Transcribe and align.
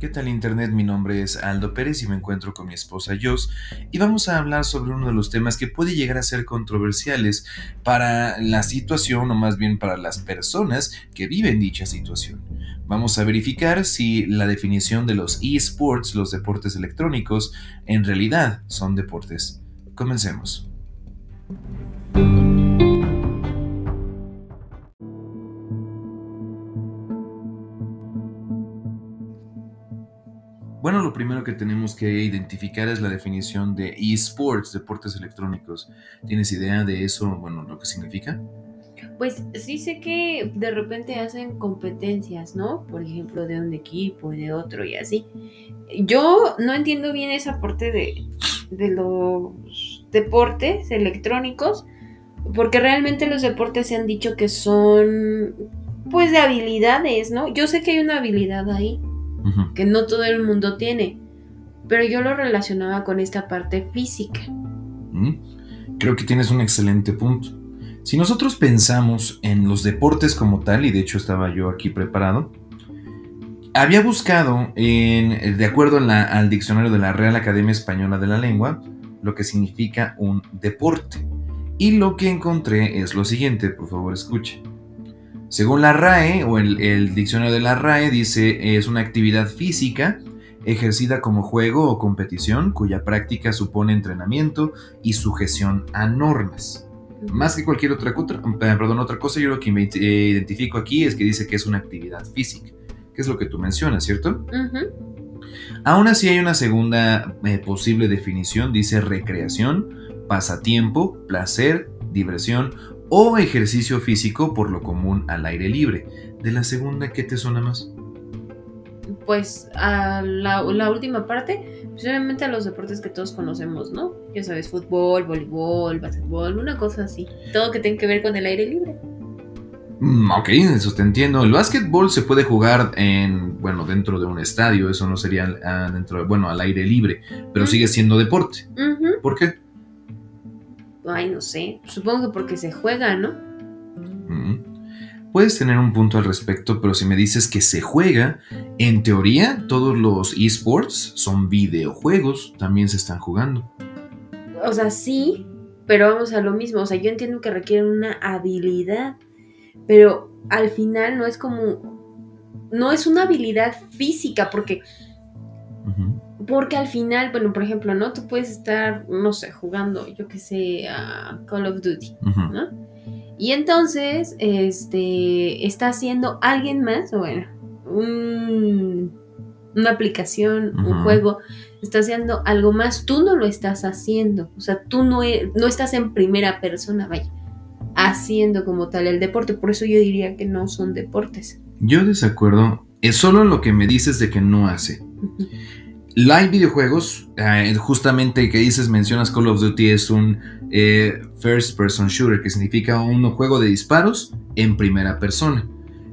¿Qué 0.00 0.08
tal 0.08 0.28
Internet? 0.28 0.70
Mi 0.70 0.84
nombre 0.84 1.22
es 1.22 1.36
Aldo 1.36 1.74
Pérez 1.74 2.04
y 2.04 2.06
me 2.06 2.14
encuentro 2.14 2.54
con 2.54 2.68
mi 2.68 2.74
esposa 2.74 3.14
Jos 3.20 3.50
y 3.90 3.98
vamos 3.98 4.28
a 4.28 4.38
hablar 4.38 4.64
sobre 4.64 4.92
uno 4.92 5.08
de 5.08 5.12
los 5.12 5.28
temas 5.28 5.56
que 5.56 5.66
puede 5.66 5.96
llegar 5.96 6.18
a 6.18 6.22
ser 6.22 6.44
controversiales 6.44 7.44
para 7.82 8.40
la 8.40 8.62
situación 8.62 9.28
o 9.28 9.34
más 9.34 9.56
bien 9.56 9.76
para 9.76 9.96
las 9.96 10.20
personas 10.20 10.92
que 11.14 11.26
viven 11.26 11.58
dicha 11.58 11.84
situación. 11.84 12.40
Vamos 12.86 13.18
a 13.18 13.24
verificar 13.24 13.84
si 13.84 14.24
la 14.26 14.46
definición 14.46 15.04
de 15.04 15.16
los 15.16 15.40
eSports, 15.42 16.14
los 16.14 16.30
deportes 16.30 16.76
electrónicos, 16.76 17.52
en 17.84 18.04
realidad 18.04 18.62
son 18.68 18.94
deportes. 18.94 19.62
Comencemos. 19.96 20.67
Bueno, 30.80 31.02
lo 31.02 31.12
primero 31.12 31.42
que 31.42 31.52
tenemos 31.52 31.96
que 31.96 32.08
identificar 32.08 32.88
es 32.88 33.00
la 33.00 33.08
definición 33.08 33.74
de 33.74 33.96
eSports, 33.98 34.72
deportes 34.72 35.16
electrónicos. 35.16 35.90
¿Tienes 36.24 36.52
idea 36.52 36.84
de 36.84 37.02
eso, 37.02 37.36
bueno, 37.36 37.64
lo 37.64 37.78
que 37.80 37.86
significa? 37.86 38.40
Pues 39.18 39.42
sí 39.54 39.78
sé 39.78 39.98
que 39.98 40.52
de 40.54 40.70
repente 40.70 41.16
hacen 41.16 41.58
competencias, 41.58 42.54
¿no? 42.54 42.86
Por 42.86 43.02
ejemplo, 43.02 43.46
de 43.46 43.60
un 43.60 43.74
equipo 43.74 44.32
y 44.32 44.42
de 44.42 44.52
otro 44.52 44.84
y 44.84 44.94
así. 44.94 45.26
Yo 45.98 46.54
no 46.60 46.72
entiendo 46.72 47.12
bien 47.12 47.30
esa 47.30 47.60
parte 47.60 47.90
de, 47.90 48.28
de 48.70 48.88
los 48.88 50.06
deportes 50.12 50.92
electrónicos, 50.92 51.86
porque 52.54 52.78
realmente 52.78 53.26
los 53.26 53.42
deportes 53.42 53.88
se 53.88 53.96
han 53.96 54.06
dicho 54.06 54.36
que 54.36 54.48
son, 54.48 55.56
pues, 56.08 56.30
de 56.30 56.38
habilidades, 56.38 57.32
¿no? 57.32 57.52
Yo 57.52 57.66
sé 57.66 57.82
que 57.82 57.92
hay 57.92 57.98
una 57.98 58.18
habilidad 58.18 58.70
ahí, 58.70 59.00
que 59.74 59.84
no 59.84 60.06
todo 60.06 60.24
el 60.24 60.44
mundo 60.44 60.76
tiene, 60.76 61.18
pero 61.88 62.04
yo 62.04 62.20
lo 62.20 62.34
relacionaba 62.34 63.04
con 63.04 63.20
esta 63.20 63.48
parte 63.48 63.88
física. 63.92 64.40
Creo 65.98 66.16
que 66.16 66.24
tienes 66.24 66.50
un 66.50 66.60
excelente 66.60 67.12
punto. 67.12 67.48
Si 68.02 68.16
nosotros 68.16 68.56
pensamos 68.56 69.38
en 69.42 69.68
los 69.68 69.82
deportes 69.82 70.34
como 70.34 70.60
tal, 70.60 70.84
y 70.84 70.90
de 70.90 71.00
hecho 71.00 71.18
estaba 71.18 71.54
yo 71.54 71.68
aquí 71.68 71.90
preparado, 71.90 72.52
había 73.74 74.00
buscado, 74.00 74.72
en, 74.76 75.56
de 75.56 75.64
acuerdo 75.64 75.98
al 75.98 76.50
diccionario 76.50 76.90
de 76.90 76.98
la 76.98 77.12
Real 77.12 77.36
Academia 77.36 77.72
Española 77.72 78.18
de 78.18 78.26
la 78.26 78.38
Lengua, 78.38 78.82
lo 79.22 79.34
que 79.34 79.44
significa 79.44 80.14
un 80.18 80.42
deporte. 80.52 81.26
Y 81.78 81.98
lo 81.98 82.16
que 82.16 82.30
encontré 82.30 83.00
es 83.00 83.14
lo 83.14 83.24
siguiente, 83.24 83.70
por 83.70 83.88
favor 83.88 84.12
escuche. 84.12 84.62
Según 85.48 85.80
la 85.80 85.94
RAE 85.94 86.44
o 86.44 86.58
el, 86.58 87.14
diccionario 87.14 87.52
de 87.52 87.60
la 87.60 87.74
RAE 87.74 88.10
dice 88.10 88.76
es 88.76 88.86
una 88.86 89.00
actividad 89.00 89.48
física 89.48 90.20
ejercida 90.64 91.22
como 91.22 91.42
juego 91.42 91.88
o 91.90 91.98
competición 91.98 92.72
cuya 92.72 93.02
práctica 93.02 93.54
supone 93.54 93.94
entrenamiento 93.94 94.74
y 95.02 95.14
sujeción 95.14 95.86
a 95.94 96.06
normas. 96.06 96.86
Más 97.32 97.56
que 97.56 97.64
cualquier 97.64 97.92
otra, 97.92 98.10
eh, 98.10 98.16
perdón, 98.58 98.98
otra 98.98 99.18
cosa, 99.18 99.40
yo 99.40 99.48
lo 99.48 99.58
que 99.58 99.72
me 99.72 99.84
identifico 99.84 100.76
aquí 100.76 101.04
es 101.04 101.14
que 101.14 101.24
dice 101.24 101.46
que 101.46 101.56
es 101.56 101.66
una 101.66 101.78
actividad 101.78 102.24
física, 102.26 102.70
que 103.14 103.22
es 103.22 103.26
lo 103.26 103.38
que 103.38 103.46
tú 103.46 103.58
mencionas, 103.58 104.04
¿cierto? 104.04 104.44
Aún 105.84 106.08
así 106.08 106.28
hay 106.28 106.38
una 106.38 106.54
segunda 106.54 107.34
eh, 107.44 107.58
posible 107.58 108.06
definición, 108.06 108.72
dice 108.72 109.00
recreación, 109.00 109.88
pasatiempo, 110.28 111.16
placer, 111.26 111.90
diversión 112.12 112.72
o 113.08 113.38
ejercicio 113.38 114.00
físico 114.00 114.54
por 114.54 114.70
lo 114.70 114.82
común 114.82 115.24
al 115.28 115.46
aire 115.46 115.68
libre. 115.68 116.06
De 116.42 116.52
la 116.52 116.62
segunda, 116.62 117.12
¿qué 117.12 117.22
te 117.22 117.36
suena 117.36 117.60
más? 117.60 117.90
Pues 119.26 119.68
a 119.74 120.22
la, 120.22 120.62
última 120.90 121.26
parte, 121.26 121.86
pues 121.90 122.04
obviamente 122.04 122.44
a 122.44 122.48
los 122.48 122.64
deportes 122.64 123.00
que 123.00 123.08
todos 123.08 123.32
conocemos, 123.32 123.90
¿no? 123.90 124.14
Ya 124.34 124.44
sabes, 124.44 124.68
fútbol, 124.68 125.24
voleibol, 125.24 125.98
básquetbol, 126.00 126.58
una 126.58 126.76
cosa 126.76 127.04
así. 127.04 127.26
Todo 127.52 127.70
que 127.70 127.80
tenga 127.80 127.98
que 127.98 128.06
ver 128.06 128.22
con 128.22 128.36
el 128.36 128.46
aire 128.46 128.66
libre. 128.66 128.96
Mm, 130.00 130.30
ok, 130.30 130.48
eso 130.50 130.92
te 130.92 131.02
entiendo. 131.02 131.42
El 131.42 131.52
básquetbol 131.52 132.10
se 132.10 132.22
puede 132.22 132.44
jugar 132.44 132.92
en, 132.96 133.60
bueno, 133.60 133.84
dentro 133.84 134.20
de 134.20 134.26
un 134.26 134.38
estadio, 134.38 134.90
eso 134.90 135.08
no 135.08 135.16
sería 135.16 135.56
ah, 135.64 135.90
dentro, 135.92 136.26
bueno, 136.26 136.48
al 136.48 136.60
aire 136.60 136.84
libre, 136.84 137.22
pero 137.52 137.66
sigue 137.66 137.88
siendo 137.88 138.18
deporte. 138.18 138.68
¿Por 139.22 139.34
qué? 139.34 139.54
Ay, 141.10 141.30
no 141.30 141.40
sé. 141.40 141.80
Supongo 141.84 142.26
que 142.26 142.32
porque 142.32 142.56
se 142.56 142.72
juega, 142.72 143.16
¿no? 143.16 143.48
Puedes 145.32 145.58
tener 145.58 145.78
un 145.78 145.92
punto 145.92 146.18
al 146.18 146.24
respecto, 146.24 146.80
pero 146.80 146.94
si 146.94 147.04
me 147.04 147.14
dices 147.14 147.48
que 147.48 147.60
se 147.60 147.80
juega, 147.80 148.40
en 148.78 149.02
teoría 149.02 149.66
todos 149.68 149.96
los 149.96 150.34
esports 150.36 151.12
son 151.16 151.48
videojuegos, 151.48 152.54
también 152.58 152.88
se 152.88 152.96
están 152.96 153.18
jugando. 153.18 153.70
O 154.64 154.72
sea, 154.72 154.90
sí, 154.90 155.46
pero 155.86 156.12
vamos 156.12 156.32
a 156.32 156.40
lo 156.40 156.52
mismo. 156.52 156.80
O 156.80 156.86
sea, 156.86 156.96
yo 156.96 157.10
entiendo 157.10 157.40
que 157.40 157.50
requieren 157.50 157.90
una 157.90 158.14
habilidad, 158.22 159.16
pero 159.86 160.32
al 160.50 160.70
final 160.70 161.18
no 161.18 161.26
es 161.26 161.38
como... 161.38 161.98
No 162.72 162.90
es 162.92 163.06
una 163.06 163.22
habilidad 163.22 163.76
física, 163.90 164.50
porque 164.50 164.82
porque 166.48 166.76
al 166.76 166.88
final, 166.88 167.30
bueno, 167.30 167.52
por 167.52 167.62
ejemplo, 167.62 167.94
¿no? 167.94 168.12
Tú 168.12 168.26
puedes 168.26 168.50
estar, 168.50 169.08
no 169.08 169.32
sé, 169.32 169.52
jugando, 169.52 170.08
yo 170.08 170.26
que 170.26 170.38
sé, 170.38 170.88
a 170.88 171.40
Call 171.46 171.66
of 171.66 171.82
Duty, 171.82 172.16
¿no? 172.22 172.70
Y 173.38 173.52
entonces, 173.52 174.34
este, 174.38 175.66
está 175.66 175.88
haciendo 175.88 176.38
alguien 176.40 176.82
más, 176.82 177.12
bueno, 177.12 177.46
una 177.86 179.90
aplicación, 179.90 180.78
un 180.78 181.04
juego, 181.04 181.38
está 181.82 182.00
haciendo 182.00 182.42
algo 182.46 182.72
más, 182.72 183.04
tú 183.04 183.22
no 183.22 183.36
lo 183.36 183.46
estás 183.46 183.84
haciendo, 183.84 184.50
o 184.56 184.60
sea, 184.60 184.82
tú 184.84 185.04
no, 185.04 185.22
e, 185.22 185.52
no 185.54 185.66
estás 185.66 185.94
en 185.94 186.14
primera 186.14 186.60
persona, 186.60 187.06
vaya, 187.06 187.30
haciendo 187.94 188.64
como 188.64 188.88
tal 188.88 189.06
el 189.06 189.20
deporte, 189.20 189.54
por 189.54 189.70
eso 189.70 189.84
yo 189.84 189.98
diría 189.98 190.36
que 190.36 190.46
no 190.46 190.66
son 190.66 190.94
deportes. 190.94 191.60
Yo 191.80 192.04
desacuerdo, 192.04 192.86
es 193.02 193.16
solo 193.16 193.44
lo 193.44 193.60
que 193.60 193.72
me 193.72 193.86
dices 193.86 194.18
de 194.18 194.30
que 194.30 194.40
no 194.40 194.66
hace. 194.66 195.00
Live 196.18 196.48
videojuegos, 196.48 197.28
eh, 197.36 197.72
justamente 197.76 198.50
que 198.50 198.58
dices, 198.58 198.88
mencionas 198.88 199.30
Call 199.30 199.46
of 199.46 199.60
Duty, 199.60 199.90
es 199.90 200.10
un 200.10 200.36
eh, 200.72 201.22
first 201.38 201.76
person 201.76 202.08
shooter, 202.08 202.42
que 202.42 202.50
significa 202.50 203.00
un 203.00 203.22
juego 203.30 203.60
de 203.60 203.68
disparos 203.68 204.34
en 204.56 204.76
primera 204.76 205.20
persona. 205.20 205.64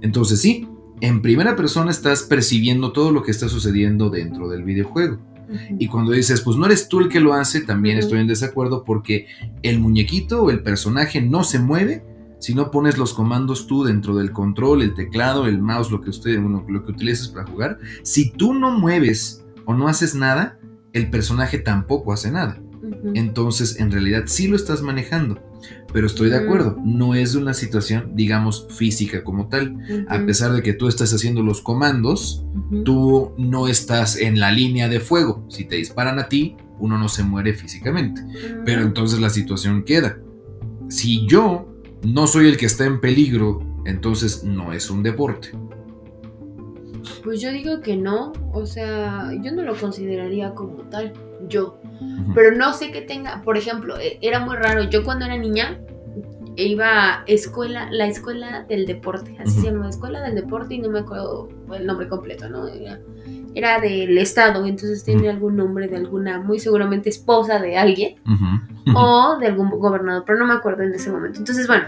Entonces 0.04 0.42
sí, 0.42 0.70
en 1.02 1.24
primera 1.24 1.56
persona 1.56 1.90
estás 1.90 2.22
percibiendo 2.22 2.92
todo 2.92 3.12
lo 3.12 3.24
que 3.24 3.32
está 3.32 3.50
sucediendo 3.50 4.12
dentro 4.12 4.48
del 4.48 4.64
videojuego. 4.64 5.18
Y 5.80 5.88
cuando 5.88 6.12
dices, 6.12 6.42
pues 6.42 6.56
no 6.56 6.68
eres 6.68 6.88
tú 6.88 7.00
el 7.00 7.10
que 7.10 7.20
lo 7.20 7.34
hace, 7.34 7.62
también 7.62 7.98
estoy 7.98 8.20
en 8.20 8.28
desacuerdo 8.28 8.84
porque 8.84 9.26
el 9.64 9.80
muñequito 9.80 10.44
o 10.44 10.52
el 10.52 10.62
personaje 10.62 11.20
no 11.20 11.44
se 11.44 11.58
mueve 11.58 12.06
si 12.38 12.54
no 12.54 12.70
pones 12.70 13.00
los 13.00 13.12
comandos 13.16 13.66
tú 13.66 13.84
dentro 13.84 14.16
del 14.16 14.32
control, 14.32 14.84
el 14.84 14.94
teclado, 14.94 15.48
el 15.48 15.60
mouse, 15.60 15.90
lo 15.90 16.00
que, 16.00 16.12
usted, 16.12 16.40
lo 16.40 16.86
que 16.86 16.92
utilices 16.92 17.30
para 17.30 17.48
jugar. 17.48 17.80
Si 18.04 18.30
tú 18.30 18.54
no 18.54 18.70
mueves 18.70 19.45
o 19.66 19.74
no 19.74 19.88
haces 19.88 20.16
nada, 20.16 20.60
el 20.94 21.10
personaje 21.10 21.58
tampoco 21.60 22.14
hace 22.14 22.32
nada. 22.32 22.62
Entonces, 23.14 23.80
en 23.80 23.92
realidad 23.92 24.24
sí 24.28 24.48
lo 24.48 24.56
estás 24.56 24.82
manejando. 24.82 25.42
Pero 25.94 26.08
estoy 26.08 26.30
de 26.30 26.38
acuerdo, 26.38 26.78
no 26.84 27.16
es 27.16 27.36
una 27.36 27.54
situación, 27.54 28.12
digamos, 28.16 28.68
física 28.70 29.24
como 29.24 29.48
tal. 29.48 29.78
A 30.08 30.20
pesar 30.26 30.52
de 30.52 30.62
que 30.62 30.74
tú 30.74 30.88
estás 30.88 31.14
haciendo 31.14 31.42
los 31.42 31.62
comandos, 31.62 32.46
tú 32.84 33.34
no 33.38 33.68
estás 33.68 34.18
en 34.18 34.40
la 34.40 34.52
línea 34.52 34.90
de 34.90 35.00
fuego. 35.00 35.46
Si 35.50 35.66
te 35.66 35.78
disparan 35.78 36.20
a 36.20 36.28
ti, 36.28 36.58
uno 36.80 36.98
no 36.98 37.08
se 37.10 37.24
muere 37.24 37.54
físicamente. 37.54 38.22
Pero 38.66 38.82
entonces 38.82 39.20
la 39.20 39.30
situación 39.30 39.84
queda. 39.84 40.20
Si 40.90 41.26
yo 41.28 41.74
no 42.04 42.28
soy 42.28 42.48
el 42.48 42.58
que 42.58 42.66
está 42.66 42.86
en 42.86 43.00
peligro, 43.00 43.62
entonces 43.86 44.44
no 44.44 44.74
es 44.74 44.90
un 44.90 45.02
deporte. 45.02 45.52
Pues 47.24 47.42
yo 47.42 47.52
digo 47.52 47.82
que 47.82 47.96
no, 47.96 48.34
o 48.54 48.66
sea, 48.66 49.32
yo 49.42 49.52
no 49.52 49.64
lo 49.64 49.76
consideraría 49.76 50.54
como 50.54 50.84
tal, 50.84 51.14
yo. 51.48 51.80
Pero 52.34 52.56
no 52.56 52.74
sé 52.74 52.92
que 52.92 53.02
tenga, 53.02 53.42
por 53.44 53.58
ejemplo, 53.58 53.98
e, 54.00 54.18
era 54.22 54.40
muy 54.40 54.56
raro, 54.56 54.84
yo 54.84 55.04
cuando 55.04 55.26
era 55.26 55.38
niña 55.38 55.80
iba 56.58 57.20
a 57.20 57.24
escuela, 57.28 57.90
la 57.92 58.08
escuela 58.08 58.64
del 58.64 58.86
deporte, 58.86 59.36
así 59.40 59.60
se 59.60 59.72
llama, 59.72 59.90
escuela 59.90 60.22
del 60.22 60.36
deporte 60.36 60.76
y 60.76 60.80
no 60.80 60.90
me 60.90 61.00
acuerdo 61.00 61.50
el 61.74 61.86
nombre 61.86 62.08
completo, 62.08 62.50
¿no? 62.50 62.68
Era, 63.54 63.80
del 63.80 64.18
estado, 64.18 64.66
entonces 64.66 65.04
tiene 65.04 65.30
algún 65.30 65.56
nombre 65.56 65.88
de 65.88 65.98
alguna, 65.98 66.40
muy 66.40 66.60
seguramente 66.60 67.10
esposa 67.10 67.60
de 67.60 67.78
alguien 67.78 68.16
o 68.94 69.38
de 69.40 69.48
algún 69.48 69.70
gobernador, 69.70 70.24
pero 70.26 70.40
no 70.40 70.46
me 70.46 70.54
acuerdo 70.54 70.84
en 70.84 70.94
ese 70.94 71.10
momento. 71.10 71.40
Entonces, 71.40 71.68
bueno, 71.68 71.88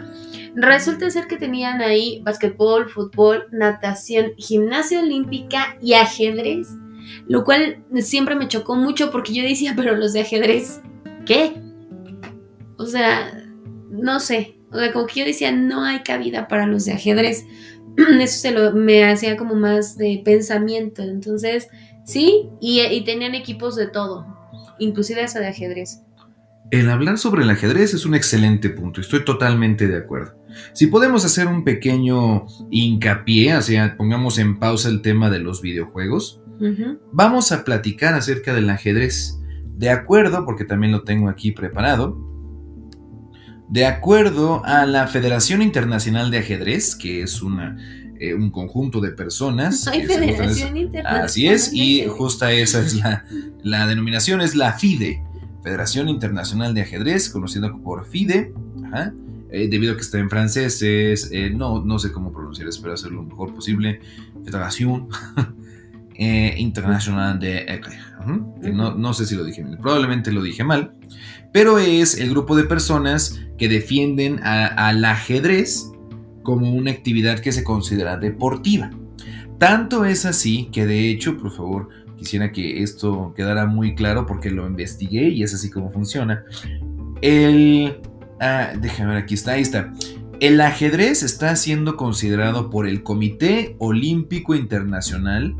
Resulta 0.59 1.07
ser 1.11 1.27
que 1.27 1.37
tenían 1.37 1.81
ahí 1.81 2.19
basquetbol, 2.23 2.89
fútbol, 2.89 3.45
natación, 3.51 4.31
gimnasia 4.37 5.01
olímpica 5.01 5.77
y 5.79 5.93
ajedrez. 5.93 6.69
Lo 7.27 7.43
cual 7.43 7.83
siempre 7.97 8.33
me 8.33 8.47
chocó 8.47 8.75
mucho 8.75 9.11
porque 9.11 9.35
yo 9.35 9.43
decía, 9.43 9.73
pero 9.75 9.95
los 9.95 10.13
de 10.13 10.21
ajedrez, 10.21 10.81
¿qué? 11.27 11.61
O 12.77 12.87
sea, 12.87 13.45
no 13.91 14.19
sé. 14.19 14.57
O 14.71 14.79
sea, 14.79 14.91
como 14.91 15.05
que 15.05 15.19
yo 15.19 15.25
decía, 15.27 15.51
no 15.51 15.83
hay 15.83 15.99
cabida 15.99 16.47
para 16.47 16.65
los 16.65 16.85
de 16.85 16.93
ajedrez. 16.93 17.45
Eso 18.19 18.39
se 18.39 18.49
lo, 18.49 18.73
me 18.73 19.05
hacía 19.05 19.37
como 19.37 19.53
más 19.53 19.95
de 19.95 20.23
pensamiento. 20.25 21.03
Entonces, 21.03 21.67
Sí, 22.07 22.49
y, 22.61 22.79
y 22.79 23.03
tenían 23.03 23.35
equipos 23.35 23.75
de 23.75 23.87
todo, 23.87 24.25
inclusive 24.79 25.21
esa 25.21 25.41
de 25.41 25.47
ajedrez. 25.47 26.03
El 26.69 26.89
hablar 26.89 27.17
sobre 27.17 27.43
el 27.43 27.49
ajedrez 27.49 27.93
es 27.93 28.05
un 28.05 28.13
excelente 28.13 28.69
punto, 28.69 28.99
estoy 28.99 29.23
totalmente 29.23 29.87
de 29.87 29.97
acuerdo. 29.97 30.35
Si 30.73 30.87
podemos 30.87 31.23
hacer 31.23 31.47
un 31.47 31.63
pequeño 31.63 32.45
hincapié, 32.71 33.55
o 33.55 33.61
sea, 33.61 33.95
pongamos 33.95 34.37
en 34.37 34.59
pausa 34.59 34.89
el 34.89 35.01
tema 35.01 35.29
de 35.29 35.39
los 35.39 35.61
videojuegos, 35.61 36.41
vamos 37.11 37.51
a 37.51 37.63
platicar 37.63 38.15
acerca 38.15 38.53
del 38.53 38.69
ajedrez. 38.69 39.39
De 39.77 39.91
acuerdo, 39.91 40.43
porque 40.43 40.65
también 40.65 40.91
lo 40.91 41.03
tengo 41.03 41.29
aquí 41.29 41.51
preparado, 41.51 42.17
de 43.69 43.85
acuerdo 43.85 44.63
a 44.65 44.85
la 44.85 45.07
Federación 45.07 45.61
Internacional 45.61 46.31
de 46.31 46.39
Ajedrez, 46.39 46.95
que 46.95 47.21
es 47.21 47.41
una, 47.41 47.77
eh, 48.19 48.33
un 48.33 48.49
conjunto 48.49 49.01
de 49.01 49.11
personas. 49.11 49.85
Gustan 49.85 50.07
Federación 50.07 50.77
Internacional. 50.77 51.25
Así 51.25 51.47
es, 51.47 51.71
y 51.73 52.07
justa 52.07 52.51
esa 52.51 52.81
es 52.81 52.95
la, 52.95 53.25
la 53.61 53.85
denominación, 53.85 54.41
es 54.41 54.55
la 54.55 54.73
FIDE, 54.73 55.21
Federación 55.63 56.09
Internacional 56.09 56.73
de 56.73 56.81
Ajedrez, 56.81 57.29
conocida 57.29 57.73
por 57.75 58.05
FIDE, 58.05 58.53
eh, 59.49 59.67
debido 59.69 59.93
a 59.93 59.95
que 59.95 60.01
está 60.01 60.19
en 60.19 60.29
francés, 60.29 60.81
es, 60.81 61.29
eh, 61.31 61.49
no, 61.49 61.83
no 61.83 61.99
sé 61.99 62.11
cómo 62.11 62.31
pronunciar, 62.31 62.67
espero 62.67 62.93
hacerlo 62.93 63.21
lo 63.23 63.29
mejor 63.29 63.53
posible, 63.53 64.01
Federación 64.43 65.07
eh, 66.15 66.55
Internacional 66.57 67.39
de 67.39 67.59
Ajedrez, 67.61 67.99
no, 68.73 68.95
no 68.95 69.13
sé 69.13 69.25
si 69.25 69.35
lo 69.35 69.43
dije 69.43 69.63
bien, 69.63 69.77
probablemente 69.77 70.31
lo 70.31 70.41
dije 70.41 70.63
mal, 70.63 70.93
pero 71.53 71.79
es 71.79 72.17
el 72.19 72.29
grupo 72.29 72.55
de 72.55 72.65
personas 72.65 73.39
que 73.57 73.67
defienden 73.69 74.39
al 74.43 75.03
ajedrez 75.03 75.91
como 76.43 76.71
una 76.71 76.91
actividad 76.91 77.39
que 77.39 77.51
se 77.51 77.63
considera 77.63 78.17
deportiva. 78.17 78.91
Tanto 79.57 80.05
es 80.05 80.25
así 80.25 80.69
que 80.71 80.85
de 80.85 81.09
hecho, 81.09 81.37
por 81.37 81.51
favor, 81.51 81.89
quisiera 82.17 82.51
que 82.51 82.83
esto 82.83 83.33
quedara 83.35 83.65
muy 83.65 83.95
claro 83.95 84.25
porque 84.25 84.51
lo 84.51 84.67
investigué 84.67 85.29
y 85.29 85.43
es 85.43 85.53
así 85.53 85.69
como 85.69 85.91
funciona. 85.91 86.43
El... 87.21 87.99
ah, 88.39 88.73
déjame 88.79 89.13
ver, 89.13 89.23
aquí 89.23 89.35
está, 89.35 89.53
ahí 89.53 89.61
está. 89.61 89.93
El 90.39 90.61
ajedrez 90.61 91.23
está 91.23 91.55
siendo 91.55 91.95
considerado 91.95 92.69
por 92.69 92.87
el 92.87 93.01
Comité 93.01 93.75
Olímpico 93.79 94.53
Internacional 94.53 95.55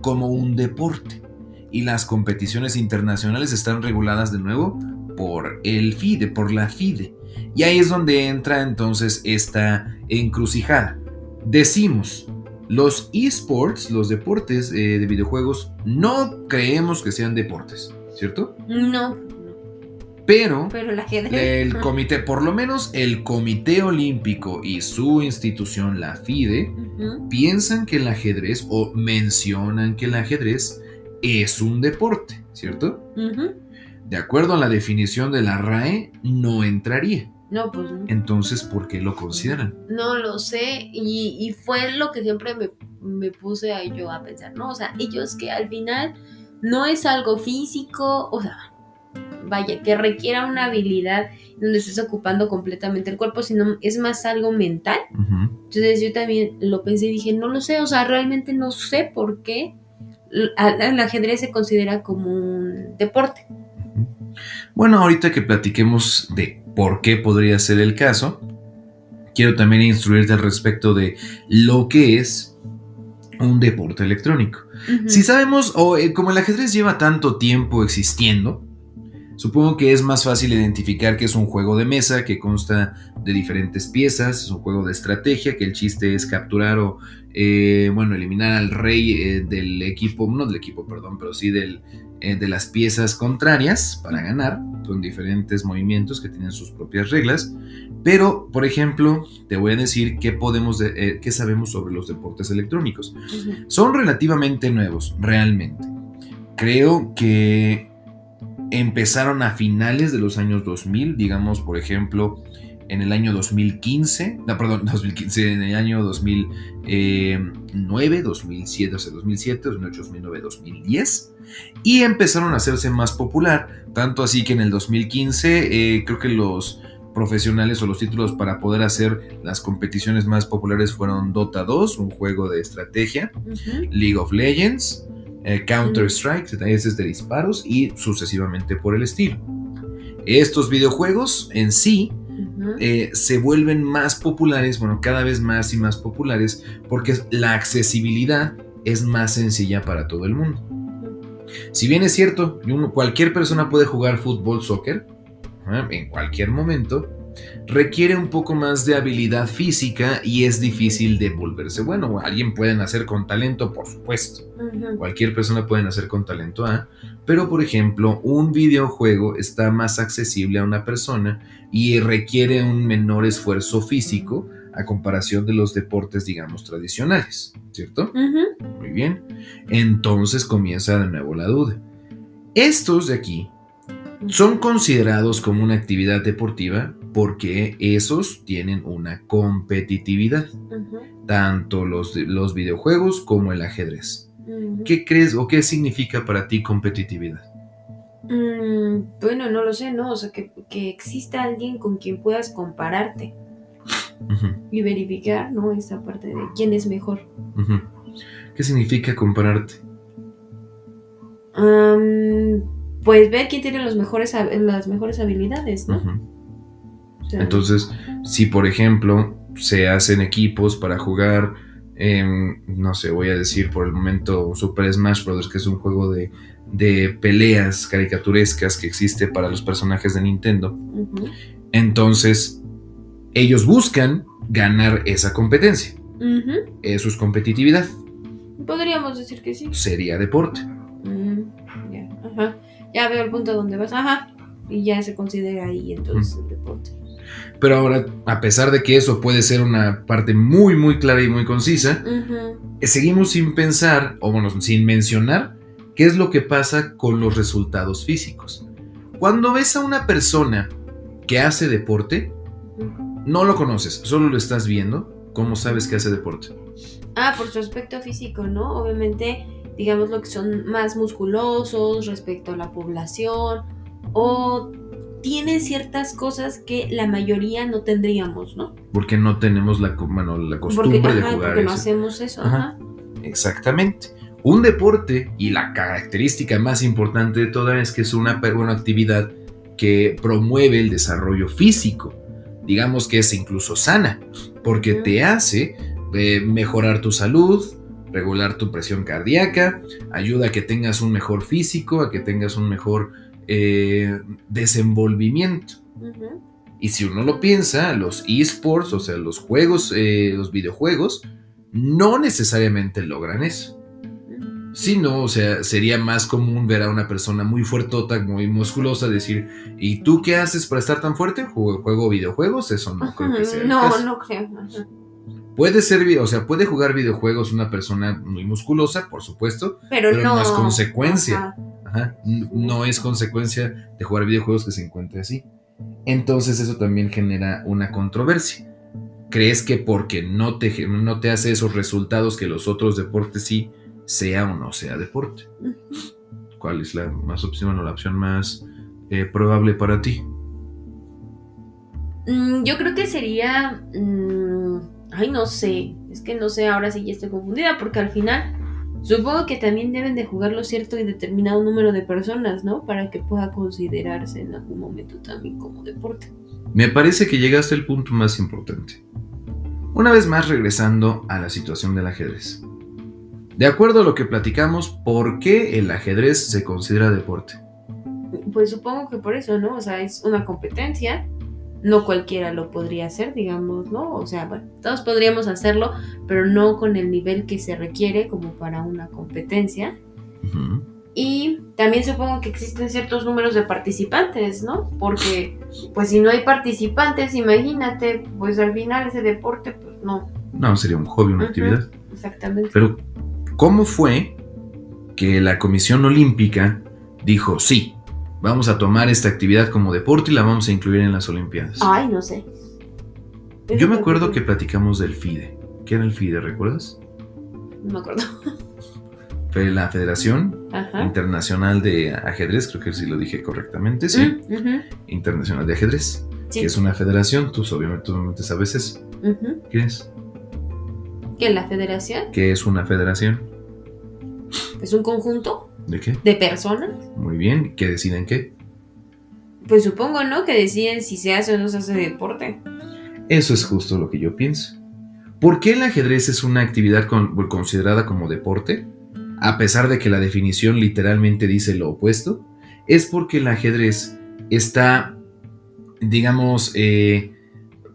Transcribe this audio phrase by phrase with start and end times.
[0.00, 1.22] como un deporte
[1.70, 4.78] y las competiciones internacionales están reguladas de nuevo
[5.16, 7.14] por el FIDE, por la FIDE.
[7.54, 10.98] Y ahí es donde entra entonces esta encrucijada.
[11.44, 12.26] Decimos,
[12.68, 18.56] los esports, los deportes eh, de videojuegos, no creemos que sean deportes, ¿cierto?
[18.68, 19.16] No,
[20.26, 21.32] Pero pero el ajedrez.
[21.32, 26.72] el comité, por lo menos el Comité Olímpico y su institución, la FIDE,
[27.30, 30.80] piensan que el ajedrez o mencionan que el ajedrez
[31.22, 33.12] es un deporte, ¿cierto?
[34.08, 37.30] De acuerdo a la definición de la RAE, no entraría.
[37.50, 38.04] No, pues no.
[38.08, 39.74] Entonces, ¿por qué lo consideran?
[39.88, 40.90] No lo sé.
[40.92, 42.70] Y, y fue lo que siempre me,
[43.00, 44.70] me puse a yo a pensar, ¿no?
[44.70, 46.14] O sea, ellos que al final
[46.62, 48.56] no es algo físico, o sea,
[49.44, 54.52] vaya, que requiera una habilidad donde estés ocupando completamente el cuerpo, sino es más algo
[54.52, 54.98] mental.
[55.64, 59.10] Entonces yo también lo pensé y dije, no lo sé, o sea, realmente no sé
[59.14, 59.74] por qué
[60.30, 60.52] el
[61.00, 63.46] ajedrez se considera como un deporte.
[64.74, 68.40] Bueno, ahorita que platiquemos de por qué podría ser el caso,
[69.34, 71.16] quiero también instruirte al respecto de
[71.48, 72.56] lo que es
[73.38, 74.60] un deporte electrónico.
[75.06, 78.65] Si sabemos, o eh, como el ajedrez lleva tanto tiempo existiendo,
[79.46, 82.94] supongo que es más fácil identificar que es un juego de mesa que consta
[83.24, 86.98] de diferentes piezas, es un juego de estrategia, que el chiste es capturar o,
[87.32, 91.80] eh, bueno, eliminar al rey eh, del equipo, no del equipo, perdón, pero sí del,
[92.20, 97.52] eh, de las piezas contrarias para ganar, con diferentes movimientos que tienen sus propias reglas.
[98.02, 102.50] Pero, por ejemplo, te voy a decir qué podemos, de- qué sabemos sobre los deportes
[102.50, 103.14] electrónicos.
[103.68, 105.84] Son relativamente nuevos, realmente.
[106.56, 107.90] Creo que
[108.70, 112.42] empezaron a finales de los años 2000, digamos, por ejemplo,
[112.88, 119.68] en el año 2015, no, perdón, 2015, en el año 2009, 2007, o sea, 2007,
[119.68, 121.34] 2008, 2009, 2010,
[121.82, 126.28] y empezaron a hacerse más popular, tanto así que en el 2015 eh, creo que
[126.28, 126.82] los
[127.14, 132.10] profesionales o los títulos para poder hacer las competiciones más populares fueron Dota 2, un
[132.10, 133.32] juego de estrategia.
[133.90, 135.08] League of Legends,
[135.46, 139.38] eh, Counter-Strike, ese es de disparos y sucesivamente por el estilo.
[140.26, 142.10] Estos videojuegos en sí
[142.80, 148.54] eh, se vuelven más populares, bueno, cada vez más y más populares, porque la accesibilidad
[148.84, 150.62] es más sencilla para todo el mundo.
[151.72, 155.06] Si bien es cierto, uno- cualquier persona puede jugar fútbol, soccer,
[155.72, 155.84] ¿eh?
[155.90, 157.08] en cualquier momento,
[157.66, 162.20] requiere un poco más de habilidad física y es difícil de volverse bueno.
[162.20, 164.44] Alguien puede nacer con talento, por supuesto.
[164.98, 166.88] Cualquier persona puede nacer con talento A,
[167.24, 171.40] pero por ejemplo, un videojuego está más accesible a una persona
[171.72, 178.12] y requiere un menor esfuerzo físico a comparación de los deportes, digamos, tradicionales, ¿cierto?
[178.78, 179.22] Muy bien.
[179.68, 181.80] Entonces comienza de nuevo la duda.
[182.54, 183.50] Estos de aquí
[184.28, 190.48] son considerados como una actividad deportiva porque esos tienen una competitividad,
[191.26, 194.30] tanto los, los videojuegos como el ajedrez.
[194.84, 197.40] ¿Qué crees o qué significa para ti competitividad?
[198.24, 200.12] Mm, bueno, no lo sé, ¿no?
[200.12, 203.32] O sea, que, que exista alguien con quien puedas compararte
[204.70, 205.72] y verificar, ¿no?
[205.72, 207.20] Esa parte de quién es mejor.
[208.54, 209.76] ¿Qué significa compararte?
[213.02, 216.35] Pues ver quién tiene los mejores, las mejores habilidades, ¿no?
[217.32, 217.90] Entonces,
[218.24, 221.54] si por ejemplo se hacen equipos para jugar
[221.96, 225.78] em, no sé, voy a decir por el momento Super Smash Bros., que es un
[225.78, 226.30] juego de,
[226.72, 230.78] de peleas caricaturescas que existe para los personajes de Nintendo.
[231.72, 232.62] Entonces,
[233.34, 235.94] ellos buscan ganar esa competencia.
[236.82, 237.86] Eso es competitividad.
[238.66, 239.68] Podríamos decir que sí.
[239.72, 240.60] Sería deporte.
[241.92, 242.56] Ya, ajá.
[242.94, 243.92] Ya veo el punto donde vas.
[243.92, 244.34] Ajá.
[244.68, 246.90] Y ya se considera ahí entonces el deporte.
[247.60, 251.28] Pero ahora, a pesar de que eso puede ser una parte muy, muy clara y
[251.28, 252.04] muy concisa,
[252.80, 255.56] eh, seguimos sin pensar, o bueno, sin mencionar,
[255.94, 258.66] qué es lo que pasa con los resultados físicos.
[259.18, 260.68] Cuando ves a una persona
[261.26, 262.32] que hace deporte,
[263.24, 266.48] no lo conoces, solo lo estás viendo, ¿cómo sabes que hace deporte?
[267.16, 268.82] Ah, por su aspecto físico, ¿no?
[268.82, 269.46] Obviamente,
[269.78, 273.62] digamos lo que son más musculosos respecto a la población
[274.12, 274.70] o
[275.26, 278.76] tienen ciertas cosas que la mayoría no tendríamos, ¿no?
[278.92, 282.42] Porque no tenemos la, bueno, la costumbre porque, de ajá, jugar porque no hacemos eso,
[282.42, 282.56] Ajá.
[282.56, 282.78] ajá.
[283.24, 284.10] Exactamente.
[284.44, 289.32] Un deporte y la característica más importante de toda es que es una, una actividad
[289.76, 292.14] que promueve el desarrollo físico.
[292.64, 294.20] Digamos que es incluso sana,
[294.62, 295.74] porque te hace
[296.14, 297.66] eh, mejorar tu salud,
[298.12, 302.68] regular tu presión cardíaca, ayuda a que tengas un mejor físico, a que tengas un
[302.68, 303.10] mejor
[303.48, 305.74] eh, desenvolvimiento.
[306.80, 311.22] Y si uno lo piensa, los esports, o sea, los juegos, eh, los videojuegos,
[311.72, 313.80] no necesariamente logran eso.
[314.74, 319.08] Sí, no, o sea, sería más común ver a una persona muy fuertota, muy musculosa,
[319.08, 319.48] decir,
[319.78, 321.44] ¿y tú qué haces para estar tan fuerte?
[321.46, 322.70] ¿Juego, juego videojuegos?
[322.72, 323.62] Eso no creo que sea.
[323.62, 324.04] el No, caso.
[324.04, 324.50] no creo.
[324.58, 324.86] ajá.
[325.56, 330.22] Puede ser, o sea, puede jugar videojuegos una persona muy musculosa, por supuesto, Pero, Pero
[330.22, 331.38] no, no es consecuencia.
[331.38, 331.56] Ajá.
[331.96, 335.44] Ajá, no es consecuencia de jugar videojuegos que se encuentre así.
[336.04, 338.66] Entonces eso también genera una controversia.
[339.30, 343.70] ¿Crees que porque no te, no te hace esos resultados que los otros deportes sí,
[344.06, 345.44] sea o no sea deporte?
[346.58, 348.64] ¿Cuál es la más opción o la opción más
[349.10, 350.22] eh, probable para ti?
[352.26, 353.82] Mm, yo creo que sería.
[353.94, 354.80] mm,
[355.12, 355.94] ay, no sé.
[356.10, 357.78] Es que no sé, ahora sí ya estoy confundida.
[357.78, 358.55] Porque al final.
[359.06, 362.84] Supongo que también deben de jugarlo cierto y determinado número de personas, ¿no?
[362.84, 366.32] Para que pueda considerarse en algún momento también como deporte.
[366.74, 369.06] Me parece que llegaste al punto más importante.
[369.94, 372.64] Una vez más regresando a la situación del ajedrez.
[373.56, 377.54] De acuerdo a lo que platicamos, ¿por qué el ajedrez se considera deporte?
[378.52, 379.76] Pues supongo que por eso, ¿no?
[379.76, 381.28] O sea, es una competencia.
[381.82, 384.14] No cualquiera lo podría hacer, digamos, ¿no?
[384.14, 385.92] O sea, bueno, todos podríamos hacerlo,
[386.26, 389.96] pero no con el nivel que se requiere como para una competencia.
[391.14, 394.90] Y también supongo que existen ciertos números de participantes, ¿no?
[394.98, 395.58] Porque,
[395.94, 400.96] pues si no hay participantes, imagínate, pues al final ese deporte, pues no, No, sería
[400.98, 401.88] un hobby, una actividad.
[402.12, 402.70] exactamente.
[402.72, 402.98] Pero,
[403.56, 404.36] ¿cómo fue
[405.16, 406.82] que la Comisión Olímpica
[407.24, 407.94] dijo, sí,
[408.40, 411.78] vamos a tomar esta actividad como deporte y la vamos a incluir en las Olimpiadas?
[411.82, 412.44] Ay, no sé.
[413.76, 415.58] Yo me acuerdo que platicamos del FIDE.
[415.84, 416.98] ¿Qué era el FIDE, recuerdas?
[417.82, 418.22] No me acuerdo.
[419.50, 421.02] Fue la Federación Ajá.
[421.02, 424.38] Internacional de Ajedrez, creo que sí lo dije correctamente, sí.
[424.48, 424.82] Mm.
[425.08, 426.60] Internacional de Ajedrez, Sí.
[426.60, 429.00] que es una federación, tú obviamente, obviamente sabes eso.
[429.22, 429.62] Ujú.
[429.70, 430.10] ¿Qué es?
[431.38, 433.40] Que la federación ¿Qué es una federación?
[434.80, 436.16] es un conjunto ¿De qué?
[436.24, 436.90] de personas.
[437.16, 438.52] Muy bien, ¿qué deciden qué?
[439.68, 440.44] Pues supongo, ¿no?
[440.44, 442.60] Que deciden si se hace o no se hace deporte.
[443.28, 444.74] Eso es justo lo que yo pienso.
[445.40, 448.86] ¿Por qué el ajedrez es una actividad con- considerada como deporte?
[449.40, 452.46] A pesar de que la definición literalmente dice lo opuesto,
[452.88, 454.16] es porque el ajedrez
[454.50, 455.16] está,
[456.00, 457.32] digamos, eh,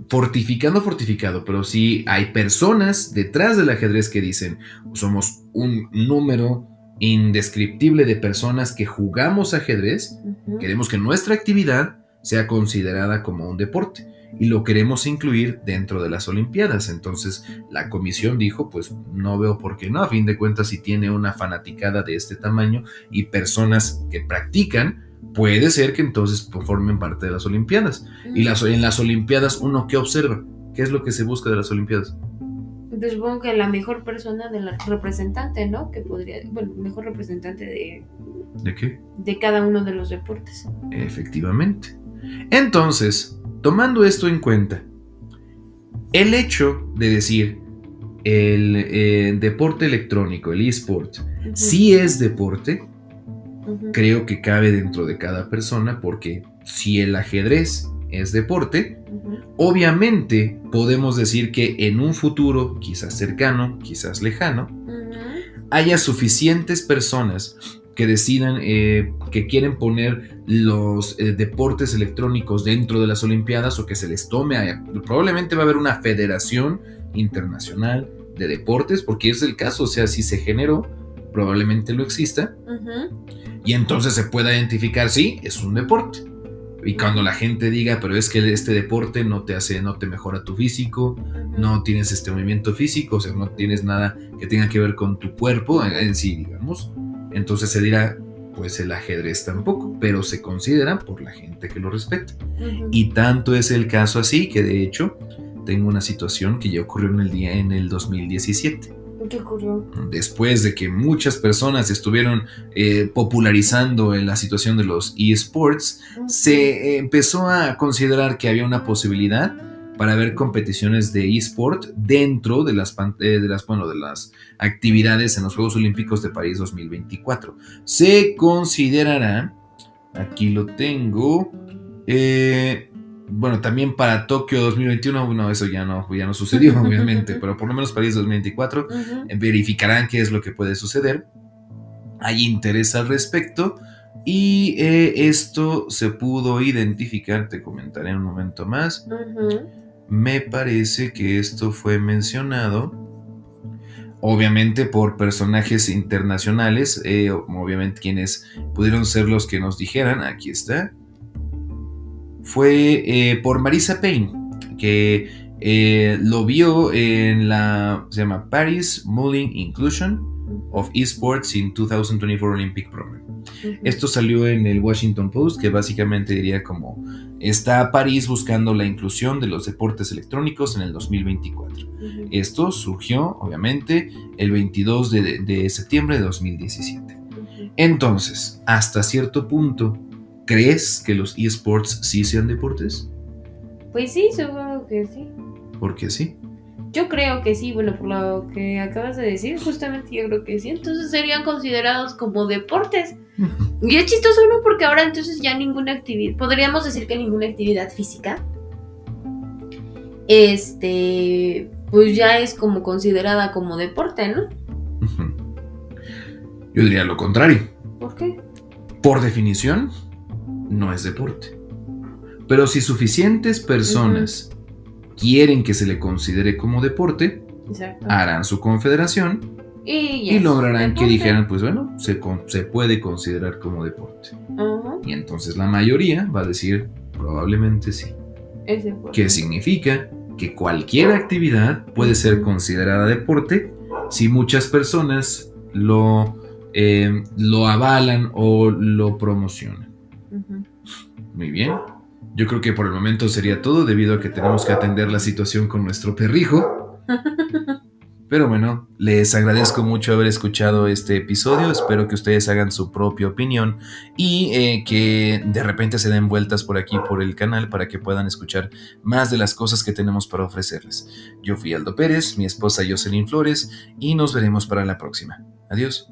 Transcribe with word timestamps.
fortificando, 0.10 0.82
fortificado, 0.82 1.46
pero 1.46 1.64
sí 1.64 2.04
hay 2.08 2.26
personas 2.34 3.14
detrás 3.14 3.56
del 3.58 3.70
ajedrez 3.70 4.10
que 4.10 4.20
dicen, 4.22 4.60
somos 4.94 5.44
un 5.54 5.88
número 5.92 6.68
indescriptible 7.02 8.06
de 8.06 8.16
personas 8.16 8.74
que 8.74 8.86
jugamos 8.86 9.54
ajedrez. 9.54 10.20
Queremos 10.60 10.88
que 10.88 11.00
nuestra 11.00 11.34
actividad 11.34 11.98
sea 12.22 12.48
considerada 12.48 13.24
como 13.24 13.50
un 13.50 13.58
deporte 13.58 14.08
y 14.40 14.46
lo 14.46 14.64
queremos 14.64 15.08
incluir 15.08 15.62
dentro 15.66 16.02
de 16.02 16.12
las 16.12 16.28
Olimpiadas. 16.28 16.90
Entonces 16.90 17.44
la 17.72 17.90
comisión 17.90 18.38
dijo, 18.38 18.70
pues 18.70 18.94
no 19.14 19.40
veo 19.40 19.58
por 19.58 19.78
qué 19.78 19.90
no, 19.90 20.04
a 20.04 20.10
fin 20.10 20.28
de 20.28 20.38
cuentas 20.38 20.68
si 20.68 20.78
tiene 20.78 21.10
una 21.10 21.34
fanaticada 21.34 22.04
de 22.04 22.16
este 22.16 22.36
tamaño 22.36 22.84
y 23.10 23.24
personas 23.24 24.06
que 24.12 24.22
practican, 24.22 25.04
puede 25.34 25.72
ser 25.72 25.94
que 25.94 26.04
entonces 26.04 26.50
formen 26.66 27.00
parte 27.00 27.26
de 27.26 27.32
las 27.32 27.48
Olimpiadas. 27.48 28.06
Y 28.36 28.44
las, 28.44 28.62
en 28.62 28.82
las 28.82 29.00
Olimpiadas 29.00 29.58
uno 29.58 29.88
qué 29.88 29.98
observa, 29.98 30.44
¿qué 30.76 30.84
es 30.84 30.92
lo 30.92 31.04
que 31.04 31.12
se 31.12 31.24
busca 31.24 31.50
de 31.50 31.56
las 31.56 31.72
Olimpiadas? 31.72 32.16
Supongo 33.10 33.40
que 33.40 33.54
la 33.54 33.70
mejor 33.70 34.04
persona 34.04 34.50
de 34.50 34.60
la 34.60 34.78
representante, 34.88 35.68
¿no? 35.68 35.92
Que 35.92 36.02
podría, 36.02 36.38
bueno, 36.52 36.74
mejor 36.76 37.06
representante 37.06 37.66
de, 37.66 38.04
¿De 38.64 38.76
qué? 38.76 39.00
de 39.18 39.40
cada 39.40 39.66
uno 39.66 39.84
de 39.84 39.94
los 39.94 40.10
deportes. 40.10 40.68
Efectivamente. 40.92 41.98
Entonces, 42.50 43.40
tomando 43.62 44.04
esto 44.04 44.28
en 44.28 44.40
cuenta, 44.40 44.84
el 46.14 46.34
hecho 46.34 46.92
de 46.96 47.10
decir 47.10 47.60
el 48.24 48.76
eh, 48.76 49.38
deporte 49.40 49.86
electrónico, 49.86 50.52
el 50.52 50.68
eSport, 50.68 51.20
Ujú. 51.20 51.52
sí 51.54 51.94
es 51.94 52.20
deporte, 52.20 52.84
creo 53.94 54.26
que 54.26 54.42
cabe 54.42 54.72
dentro 54.72 55.06
de 55.06 55.18
cada 55.18 55.50
persona 55.50 56.02
porque 56.02 56.44
si 56.66 57.00
el 57.00 57.16
ajedrez 57.16 57.88
es 58.12 58.32
deporte, 58.32 59.00
obviamente 59.58 60.60
podemos 60.72 61.16
decir 61.16 61.52
que 61.52 61.76
en 61.80 62.00
un 62.00 62.14
futuro, 62.14 62.80
quizás 62.80 63.18
cercano, 63.18 63.80
quizás 63.80 64.22
lejano, 64.22 64.68
haya 65.70 65.98
suficientes 65.98 66.82
personas 66.82 67.58
que 67.96 68.08
decidan 68.08 68.58
eh, 68.62 69.14
que 69.32 69.48
quieren 69.48 69.78
poner 69.78 70.40
los 70.48 71.20
eh, 71.20 71.34
deportes 71.34 71.94
electrónicos 71.94 72.64
dentro 72.64 73.02
de 73.02 73.08
las 73.08 73.24
Olimpiadas 73.24 73.80
o 73.80 73.86
que 73.86 73.96
se 73.96 74.08
les 74.08 74.30
tome, 74.30 74.58
probablemente 75.06 75.56
va 75.56 75.62
a 75.62 75.66
haber 75.66 75.78
una 75.78 76.02
federación 76.02 76.82
internacional 77.14 78.10
de 78.38 78.48
deportes, 78.48 79.02
porque 79.02 79.30
es 79.30 79.42
el 79.42 79.56
caso, 79.56 79.84
o 79.84 79.88
sea, 79.88 80.08
si 80.08 80.24
se 80.24 80.38
generó, 80.38 80.88
probablemente 81.34 81.94
lo 81.94 82.04
exista, 82.04 82.56
y 83.66 83.74
entonces 83.74 84.14
se 84.14 84.24
pueda 84.24 84.56
identificar, 84.56 85.10
sí, 85.10 85.40
es 85.44 85.62
un 85.62 85.74
deporte. 85.74 86.31
Y 86.84 86.96
cuando 86.96 87.22
la 87.22 87.34
gente 87.34 87.70
diga, 87.70 88.00
pero 88.02 88.16
es 88.16 88.30
que 88.30 88.52
este 88.52 88.74
deporte 88.74 89.24
no 89.24 89.44
te 89.44 89.56
hace, 89.56 89.82
no 89.82 89.98
te 89.98 90.08
mejora 90.08 90.44
tu 90.44 90.56
físico, 90.56 91.16
no 91.58 91.84
tienes 91.84 92.12
este 92.12 92.32
movimiento 92.32 92.74
físico, 92.74 93.18
o 93.18 93.20
sea, 93.20 93.34
no 93.34 93.50
tienes 93.50 93.84
nada 93.84 94.18
que 94.40 94.48
tenga 94.48 94.68
que 94.68 94.80
ver 94.80 94.96
con 94.96 95.20
tu 95.20 95.36
cuerpo 95.36 95.84
en 95.86 96.16
sí, 96.16 96.38
digamos, 96.38 96.92
entonces 97.34 97.70
se 97.70 97.82
dirá, 97.82 98.18
pues 98.56 98.80
el 98.80 98.92
ajedrez 98.92 99.46
tampoco, 99.46 99.98
pero 100.00 100.24
se 100.24 100.42
considera 100.42 101.00
por 101.00 101.22
la 101.22 101.32
gente 101.32 101.68
que 101.68 101.80
lo 101.80 101.90
respeta. 101.90 102.34
Y 102.92 103.10
tanto 103.10 103.56
es 103.56 103.72
el 103.72 103.88
caso 103.88 104.20
así 104.20 104.50
que 104.50 104.64
de 104.64 104.84
hecho 104.84 105.18
tengo 105.66 105.88
una 105.88 106.02
situación 106.02 106.60
que 106.60 106.70
ya 106.70 106.82
ocurrió 106.82 107.10
en 107.10 107.20
el 107.22 107.32
día 107.32 107.54
en 107.54 107.72
el 107.72 107.90
2017. 107.90 109.01
¿Qué 109.32 109.38
ocurrió? 109.38 109.86
Después 110.10 110.62
de 110.62 110.76
que 110.76 110.90
muchas 110.90 111.38
personas 111.38 111.90
estuvieron 111.90 112.44
eh, 112.76 113.10
popularizando 113.14 114.14
la 114.14 114.36
situación 114.36 114.76
de 114.76 114.84
los 114.84 115.16
eSports, 115.18 116.02
se 116.28 116.98
empezó 116.98 117.50
a 117.50 117.78
considerar 117.78 118.38
que 118.38 118.50
había 118.50 118.66
una 118.66 118.84
posibilidad 118.84 119.56
para 119.98 120.16
ver 120.16 120.36
competiciones 120.36 121.14
de 121.14 121.38
eSport 121.38 121.86
dentro 121.96 122.66
de 122.66 122.74
las, 122.74 122.94
eh, 123.22 123.40
de, 123.40 123.48
las, 123.48 123.66
bueno, 123.66 123.88
de 123.88 123.96
las 123.96 124.34
actividades 124.58 125.38
en 125.38 125.44
los 125.44 125.56
Juegos 125.56 125.78
Olímpicos 125.78 126.22
de 126.22 126.30
París 126.30 126.58
2024. 126.58 127.56
Se 127.86 128.36
considerará, 128.36 129.54
aquí 130.14 130.50
lo 130.50 130.66
tengo, 130.66 131.54
eh, 132.06 132.91
bueno, 133.32 133.62
también 133.62 133.96
para 133.96 134.28
Tokio 134.28 134.62
2021, 134.62 135.26
bueno, 135.26 135.50
eso 135.50 135.66
ya 135.66 135.86
no, 135.86 136.08
ya 136.14 136.26
no 136.26 136.34
sucedió, 136.34 136.80
obviamente, 136.82 137.36
pero 137.36 137.58
por 137.58 137.68
lo 137.68 137.74
menos 137.74 137.92
París 137.92 138.16
2024 138.16 138.88
eh, 138.92 139.36
verificarán 139.38 140.08
qué 140.08 140.22
es 140.22 140.32
lo 140.32 140.42
que 140.42 140.52
puede 140.52 140.76
suceder. 140.76 141.26
Hay 142.20 142.46
interés 142.46 142.96
al 142.96 143.08
respecto. 143.08 143.76
Y 144.24 144.76
esto 144.78 145.88
se 145.90 146.12
pudo 146.12 146.62
identificar, 146.62 147.50
te 147.50 147.64
comentaré 147.64 148.12
en 148.12 148.18
un 148.18 148.24
momento 148.24 148.68
más 148.68 149.08
me 150.12 150.42
parece 150.42 151.14
que 151.14 151.40
esto 151.40 151.72
fue 151.72 151.98
mencionado, 151.98 152.92
obviamente 154.20 154.86
por 154.86 155.16
personajes 155.16 155.88
internacionales, 155.88 157.02
eh, 157.06 157.32
obviamente 157.32 158.02
quienes 158.02 158.46
pudieron 158.76 159.06
ser 159.06 159.30
los 159.30 159.48
que 159.48 159.62
nos 159.62 159.78
dijeran, 159.78 160.22
aquí 160.22 160.50
está, 160.50 160.92
fue 162.44 163.04
eh, 163.06 163.38
por 163.38 163.60
Marisa 163.60 164.02
Payne, 164.02 164.32
que 164.78 165.30
eh, 165.60 166.18
lo 166.22 166.46
vio 166.46 166.92
en 166.92 167.48
la, 167.48 168.06
se 168.10 168.22
llama 168.22 168.50
Paris 168.50 169.04
Mulling 169.06 169.56
Inclusion 169.56 170.32
of 170.72 170.90
Esports 170.94 171.56
in 171.56 171.74
2024 171.74 172.56
Olympic 172.56 172.90
Program. 172.90 173.22
Esto 173.84 174.08
salió 174.08 174.48
en 174.48 174.66
el 174.66 174.80
Washington 174.80 175.32
Post, 175.32 175.60
que 175.60 175.70
básicamente 175.70 176.34
diría 176.34 176.64
como 176.64 177.04
está 177.40 177.92
París 177.92 178.28
buscando 178.28 178.74
la 178.74 178.86
inclusión 178.86 179.40
de 179.40 179.48
los 179.48 179.66
deportes 179.66 180.12
electrónicos 180.12 180.76
en 180.76 180.84
el 180.84 180.94
2024. 180.94 181.88
Esto 182.32 182.72
surgió, 182.72 183.38
obviamente, 183.40 184.12
el 184.38 184.52
22 184.52 185.12
de, 185.12 185.70
septiembre 185.70 186.18
de 186.18 186.24
2017. 186.24 187.18
Entonces, 187.78 188.62
hasta 188.66 189.04
cierto 189.04 189.48
punto, 189.48 189.98
¿crees 190.46 191.02
que 191.06 191.16
los 191.16 191.38
esports 191.38 192.00
sí 192.04 192.24
sean 192.24 192.48
deportes? 192.48 193.10
Pues 193.92 194.14
sí, 194.14 194.30
seguro 194.32 194.86
que 194.88 195.06
sí. 195.08 195.28
¿Por 195.80 195.96
qué 195.96 196.10
sí? 196.10 196.36
Yo 196.92 197.08
creo 197.08 197.42
que 197.42 197.56
sí, 197.56 197.72
bueno, 197.72 197.98
por 197.98 198.08
lo 198.08 198.48
que 198.54 198.80
acabas 198.80 199.16
de 199.18 199.24
decir, 199.24 199.60
justamente 199.60 200.16
yo 200.16 200.26
creo 200.28 200.44
que 200.44 200.60
sí. 200.60 200.70
Entonces 200.70 201.12
serían 201.12 201.44
considerados 201.44 202.14
como 202.14 202.46
deportes. 202.48 203.16
Y 203.82 203.96
es 203.96 204.06
chistoso, 204.06 204.42
¿no? 204.50 204.62
Porque 204.62 204.86
ahora 204.86 205.04
entonces 205.04 205.42
ya 205.42 205.58
ninguna 205.58 205.94
actividad, 205.94 206.38
podríamos 206.38 206.84
decir 206.86 207.08
que 207.08 207.18
ninguna 207.18 207.48
actividad 207.48 207.90
física, 207.90 208.44
este, 210.28 211.72
pues 211.90 212.16
ya 212.16 212.38
es 212.38 212.54
como 212.54 212.84
considerada 212.84 213.52
como 213.52 213.78
deporte, 213.78 214.28
¿no? 214.30 214.50
Yo 216.74 216.84
diría 216.84 217.04
lo 217.04 217.18
contrario. 217.18 217.68
¿Por 218.00 218.16
qué? 218.16 218.40
Por 219.02 219.22
definición, 219.22 219.92
no 220.72 220.94
es 220.94 221.04
deporte. 221.04 221.60
Pero 222.48 222.66
si 222.68 222.82
suficientes 222.82 223.60
personas 223.60 224.50
quieren 225.18 225.64
que 225.64 225.74
se 225.74 225.86
le 225.86 226.00
considere 226.00 226.58
como 226.58 226.82
deporte, 226.82 227.44
harán 228.08 228.44
su 228.44 228.60
confederación 228.60 229.62
y, 229.86 230.40
lograrán 230.40 230.94
que 230.94 231.06
dijeran, 231.06 231.48
pues 231.48 231.62
bueno, 231.62 231.94
se, 231.98 232.20
se 232.48 232.64
puede 232.64 233.00
considerar 233.00 233.60
como 233.60 233.84
deporte. 233.84 234.30
Y 235.06 235.14
entonces 235.14 235.58
la 235.58 235.68
mayoría 235.68 236.26
va 236.26 236.42
a 236.42 236.46
decir, 236.46 236.90
probablemente 237.14 237.92
sí. 237.92 238.14
¿Qué 239.12 239.30
significa? 239.30 240.10
Que 240.38 240.54
cualquier 240.56 241.12
actividad 241.12 241.86
puede 241.94 242.16
ser 242.16 242.42
considerada 242.42 243.06
deporte 243.06 243.74
si 244.10 244.28
muchas 244.28 244.68
personas 244.68 245.52
lo, 245.74 246.36
eh, 246.74 247.24
lo 247.38 247.68
avalan 247.68 248.32
o 248.34 248.70
lo 248.70 249.18
promocionan. 249.18 249.91
Muy 251.34 251.52
bien. 251.52 251.74
Yo 252.36 252.48
creo 252.48 252.62
que 252.62 252.74
por 252.74 252.86
el 252.86 252.94
momento 252.94 253.28
sería 253.28 253.62
todo 253.62 253.86
debido 253.86 254.16
a 254.16 254.20
que 254.20 254.30
tenemos 254.30 254.66
que 254.66 254.72
atender 254.72 255.12
la 255.12 255.20
situación 255.20 255.68
con 255.68 255.84
nuestro 255.84 256.16
perrijo. 256.16 257.04
Pero 258.32 258.48
bueno, 258.48 258.88
les 258.98 259.36
agradezco 259.36 259.84
mucho 259.84 260.14
haber 260.14 260.28
escuchado 260.28 260.88
este 260.88 261.18
episodio. 261.18 261.70
Espero 261.70 262.08
que 262.08 262.16
ustedes 262.16 262.48
hagan 262.48 262.72
su 262.72 262.90
propia 262.90 263.28
opinión 263.28 263.80
y 264.16 264.52
eh, 264.54 264.86
que 264.88 265.44
de 265.46 265.62
repente 265.62 266.00
se 266.00 266.10
den 266.10 266.30
vueltas 266.30 266.64
por 266.64 266.78
aquí, 266.78 266.98
por 267.10 267.22
el 267.22 267.36
canal, 267.36 267.68
para 267.68 267.90
que 267.90 268.00
puedan 268.00 268.28
escuchar 268.28 268.70
más 269.04 269.32
de 269.32 269.38
las 269.38 269.54
cosas 269.54 269.84
que 269.84 269.92
tenemos 269.92 270.28
para 270.28 270.46
ofrecerles. 270.46 271.10
Yo 271.44 271.58
fui 271.58 271.74
Aldo 271.74 271.94
Pérez, 271.94 272.38
mi 272.38 272.46
esposa 272.46 272.84
Jocelyn 272.88 273.28
Flores 273.28 273.70
y 274.00 274.16
nos 274.16 274.34
veremos 274.34 274.66
para 274.66 274.86
la 274.86 274.98
próxima. 274.98 275.46
Adiós. 275.70 276.10